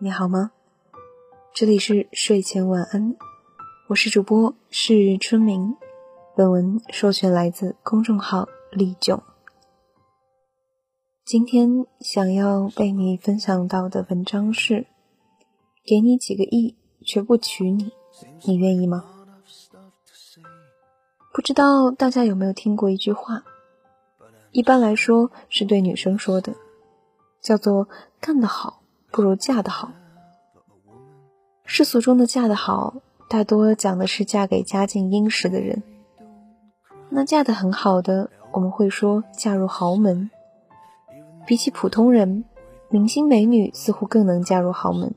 [0.00, 0.50] 你好吗？
[1.54, 3.14] 这里是睡前晚安，
[3.86, 5.76] 我是主播是春明。
[6.34, 9.22] 本文授权来自公众号丽囧。
[11.24, 14.88] 今天想要被你分享到的文章是：
[15.84, 17.92] 给你几个亿，绝不娶你，
[18.42, 19.04] 你愿意吗？
[21.32, 23.44] 不知道大家有没有听过一句话？
[24.50, 26.56] 一般来说是对女生说的，
[27.40, 27.88] 叫做
[28.20, 28.82] “干得好
[29.14, 29.92] 不如嫁得好”。
[31.64, 32.94] 世俗中的“嫁得好”，
[33.30, 35.84] 大多讲的是嫁给家境殷实的人。
[37.10, 40.30] 那嫁得很好的，我们会说嫁入豪门。
[41.46, 42.44] 比起普通人，
[42.88, 45.14] 明星美女似乎更能嫁入豪门。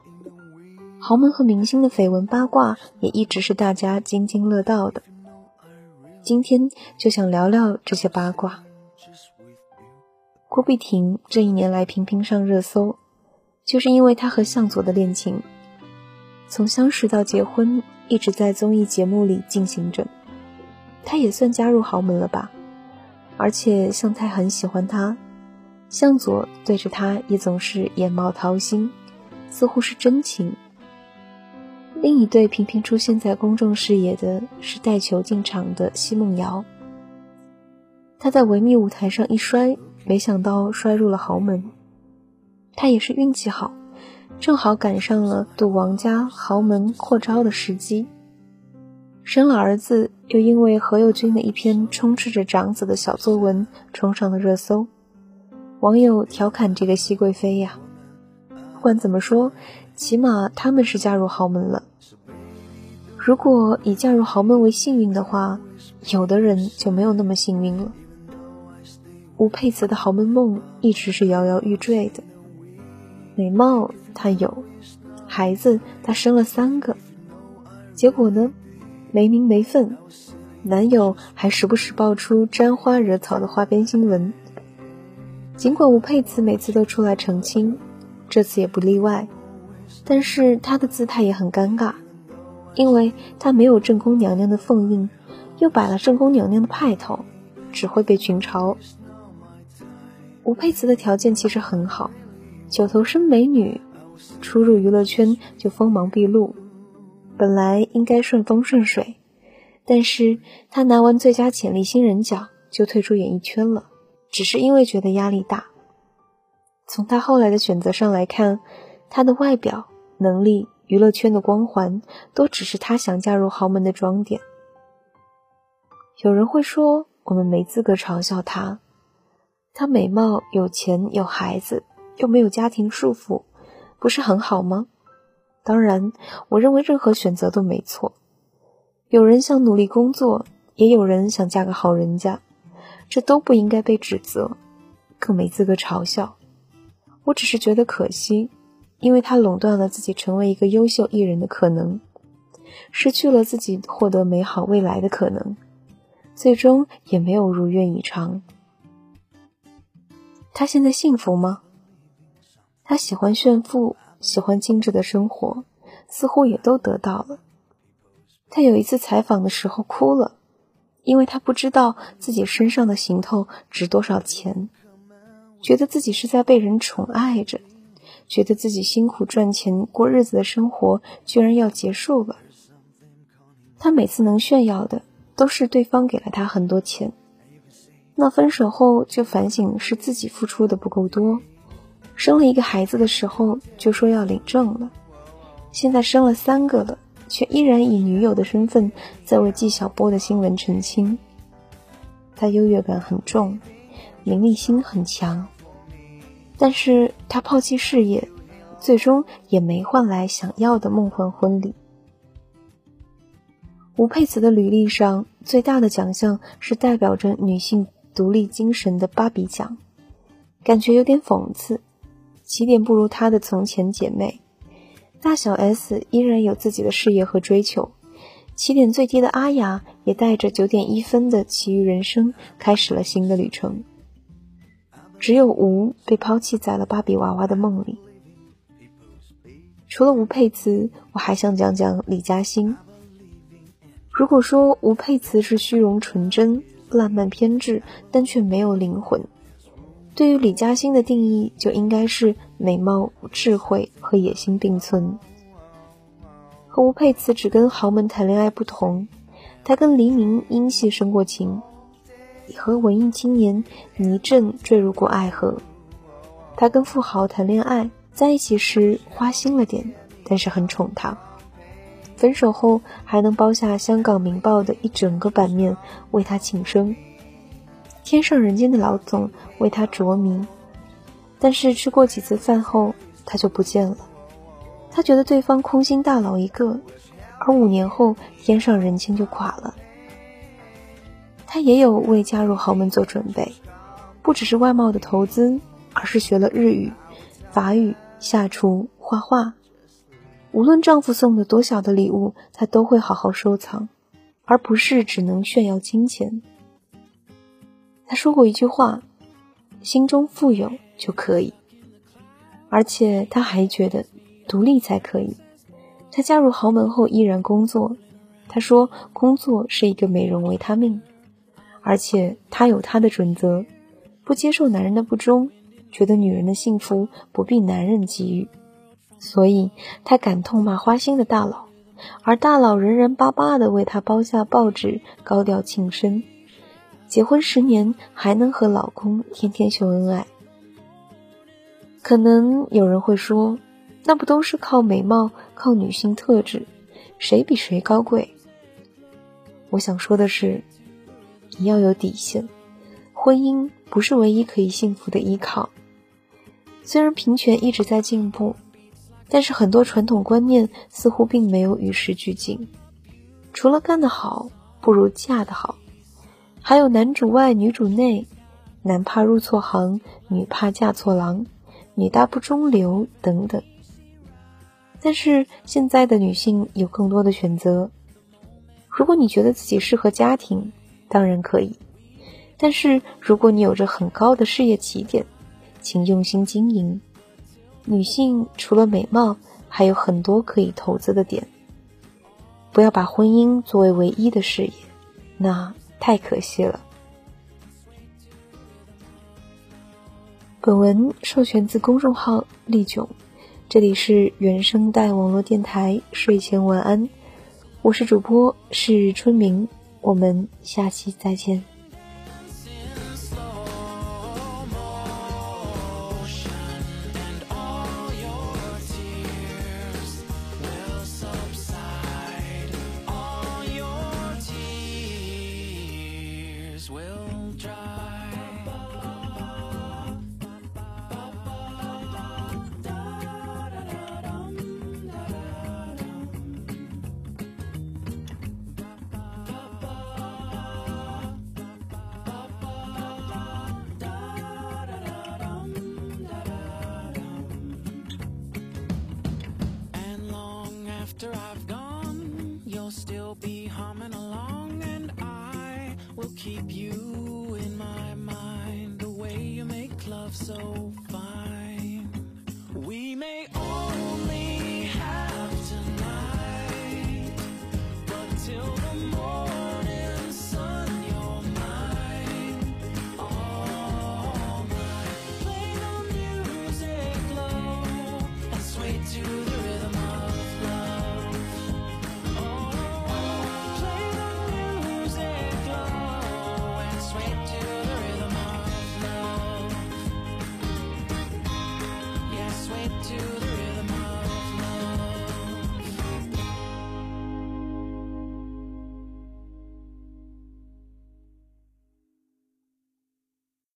[0.99, 5.01] 豪门和明星的绯闻八卦也一直是大家津津乐道的。
[6.21, 6.69] 今天
[6.99, 8.63] 就想聊聊这些八卦。
[10.47, 12.97] 郭碧婷这一年来频频上热搜，
[13.67, 15.41] 就是因为他和向佐的恋情，
[16.47, 20.07] 从相识到结婚，一直在综艺节目里进行着。
[21.03, 22.49] 他也算加入豪门了吧，
[23.35, 25.17] 而且向太很喜欢他，
[25.89, 28.89] 向佐对着他也总是眼冒桃心，
[29.49, 30.55] 似乎是真情。
[31.95, 36.63] 另一对频频出现在公众视野的是带球进场的奚梦瑶。
[38.17, 41.71] 他在维密舞台上一摔，没想到摔入了豪门。
[42.77, 43.73] 他也是运气好，
[44.39, 48.05] 正好赶上了赌王家豪门扩招的时机。
[49.23, 54.85] 生了儿子，又因为何猷君的一篇充斥着长子的小作文冲上了热搜，
[55.79, 57.79] 网友调侃这个熹贵妃呀。
[58.75, 59.51] 不管怎么说，
[59.95, 61.81] 起码他们是嫁入豪门了。
[63.17, 65.59] 如果以嫁入豪门为幸运的话，
[66.11, 67.91] 有的人就没有那么幸运了。
[69.37, 72.23] 吴佩慈的豪门梦一直是摇摇欲坠的，
[73.37, 74.63] 美貌她有，
[75.27, 76.97] 孩子她生了三个，
[77.93, 78.51] 结果呢？
[79.11, 79.95] 没名没分，
[80.63, 84.33] 男友还时不时爆出沾花惹草的花边新闻。
[85.55, 87.77] 尽管吴佩慈每次都出来澄清，
[88.27, 89.27] 这次也不例外，
[90.03, 91.93] 但是她的姿态也很尴尬，
[92.73, 95.09] 因为她没有正宫娘娘的凤印，
[95.59, 97.19] 又摆了正宫娘娘的派头，
[97.71, 98.75] 只会被群嘲。
[100.43, 102.09] 吴佩慈的条件其实很好，
[102.69, 103.79] 九头身美女，
[104.41, 106.53] 初入娱乐圈就锋芒毕露。
[107.37, 109.15] 本来应该顺风顺水，
[109.85, 110.39] 但是
[110.69, 113.85] 她拿完最佳潜力新人奖就退出演艺圈了，
[114.29, 115.65] 只是因为觉得压力大。
[116.87, 118.59] 从他后来的选择上来看，
[119.09, 122.01] 他的外表、能力、娱乐圈的光环，
[122.33, 124.41] 都只是他想嫁入豪门的装点。
[126.23, 128.79] 有人会说，我们没资格嘲笑他，
[129.73, 131.83] 他美貌、有钱、有孩子，
[132.17, 133.43] 又没有家庭束缚，
[133.99, 134.87] 不是很好吗？
[135.63, 136.13] 当然，
[136.49, 138.13] 我认为任何选择都没错。
[139.09, 140.45] 有人想努力工作，
[140.75, 142.39] 也有人想嫁个好人家，
[143.09, 144.57] 这都不应该被指责，
[145.19, 146.35] 更没资格嘲笑。
[147.25, 148.49] 我只是觉得可惜，
[148.99, 151.99] 因为他垄断了自己成为一个优秀艺人的可能，
[152.91, 155.57] 失去了自己获得美好未来的可能，
[156.33, 158.41] 最终也没有如愿以偿。
[160.53, 161.61] 他现在幸福吗？
[162.87, 163.95] 他喜欢炫富。
[164.19, 165.63] 喜欢精致的生活，
[166.07, 167.37] 似乎也都得到了。
[168.49, 170.37] 他有一次采访的时候哭了，
[171.03, 174.69] 因为他不知道自己身上的行头值多少钱，
[175.61, 177.61] 觉得自己是在被人宠爱着，
[178.27, 182.37] 觉得自己辛苦赚钱过日子的生活居然要结束了。
[183.77, 185.03] 他每次能炫耀的
[185.35, 187.13] 都是对方给了他很多钱，
[188.15, 191.39] 那分手后就反省是自己付出的不够多。
[192.17, 194.89] 生了一个孩子的时候就说要领证了，
[195.71, 196.97] 现在生了三个了，
[197.29, 198.91] 却依然以女友的身份
[199.23, 201.17] 在为纪晓波的新闻澄清。
[202.35, 203.59] 他优越感很重，
[204.23, 205.47] 名利心很强，
[206.57, 208.27] 但是他抛弃事业，
[208.79, 211.75] 最终也没换来想要的梦幻婚礼。
[213.95, 219.77] 吴佩慈的履历上最大的奖项是代表着女性独立精神的芭比奖，
[220.63, 221.79] 感觉有点讽刺。
[222.47, 224.39] 起点不如她的从前姐妹，
[225.21, 227.91] 大小 S 依然有自己的事业和追求，
[228.55, 233.83] 起点最低的阿雅也带着九点一分的其余人生开始了新的旅程。
[235.19, 237.97] 只有吴被抛弃在了芭比娃娃的梦里。
[239.89, 242.77] 除了吴佩慈，我还想讲讲李嘉欣。
[244.09, 249.21] 如果说吴佩慈是虚荣纯真、烂漫偏执，但却没有灵魂。
[250.17, 255.15] 对于李嘉欣的定义，就应该是美貌、智慧和野心并存。
[256.67, 259.07] 和吴佩慈只跟豪门谈恋爱不同，
[259.63, 261.61] 她跟黎明因戏生过情，
[262.47, 263.63] 也和文艺青年
[263.95, 265.55] 倪震坠入过爱河。
[266.55, 269.93] 他跟富豪谈恋爱，在一起时花心了点，
[270.23, 271.15] 但是很宠她。
[272.15, 275.77] 分手后还能包下《香港明报》的一整个版面
[276.09, 276.95] 为他庆生，
[278.09, 280.47] 天上人间的老总为他着迷，
[281.39, 282.95] 但是吃过几次饭后
[283.25, 283.97] 他就不见了，
[284.89, 286.79] 他觉得对方空心大佬一个，
[287.37, 289.75] 而五年后天上人间就垮了。
[291.45, 293.51] 他也有为加入豪门做准备，
[294.21, 295.59] 不只是外貌的投资，
[295.91, 296.93] 而是学了日语、
[297.51, 299.53] 法语、下厨、画画。
[300.53, 303.89] 无论丈夫送的多小的礼物，她都会好好收藏，
[304.45, 306.41] 而不是只能炫耀金钱。
[308.07, 309.01] 她说过一句话
[309.83, 311.53] ：“心中富有就可以。”
[312.69, 314.05] 而且她还觉得
[314.47, 315.35] 独立才可以。
[316.11, 317.95] 她加入豪门后依然工作，
[318.47, 321.01] 她说工作是一个美容维他命，
[321.81, 323.65] 而且她有她的准则，
[324.23, 325.51] 不接受男人的不忠，
[325.91, 328.47] 觉得女人的幸福不必男人给予。
[329.19, 329.71] 所以，
[330.03, 331.65] 他敢痛骂花心的大佬，
[332.21, 336.21] 而大佬仍然巴巴的为他包下报纸，高调庆生。
[337.07, 340.27] 结婚十年还能和老公天天秀恩爱。
[342.01, 343.57] 可能有人会说，
[344.03, 346.65] 那不都是靠美貌、靠女性特质，
[347.17, 348.33] 谁比谁高贵？
[349.69, 350.63] 我想说的是，
[351.57, 352.47] 你要有底线，
[353.13, 355.69] 婚姻不是唯一可以幸福的依靠。
[356.83, 358.55] 虽然平权一直在进步。
[359.29, 362.69] 但是很多传统观念似乎并没有与时俱进，
[363.51, 364.49] 除了干得好
[364.79, 365.75] 不如嫁得好，
[366.67, 368.27] 还有男主外女主内，
[368.81, 371.45] 男怕入错行，女怕嫁错郎，
[371.95, 373.63] 女大不中留等等。
[374.99, 377.89] 但是现在的女性有更多的选择，
[378.89, 380.73] 如果你觉得自己适合家庭，
[381.07, 381.69] 当然可以；
[382.57, 385.25] 但是如果你有着很高的事业起点，
[385.81, 386.99] 请用心经营。
[387.85, 389.37] 女性除了美貌，
[389.69, 391.47] 还有很多可以投资的点。
[392.73, 394.73] 不要把婚姻作为唯一的事业，
[395.37, 396.79] 那太可惜了。
[400.61, 403.07] 本文授权自公众号丽囧，
[403.69, 407.07] 这里是原声带网络电台睡前晚安，
[407.81, 409.69] 我是主播是春明，
[410.01, 411.63] 我们下期再见。
[451.27, 458.99] After I've gone, you'll still be humming along, and I will keep you in my mind.
[458.99, 462.09] The way you make love so fine.
[462.73, 467.31] We may only have tonight,
[468.05, 468.76] but till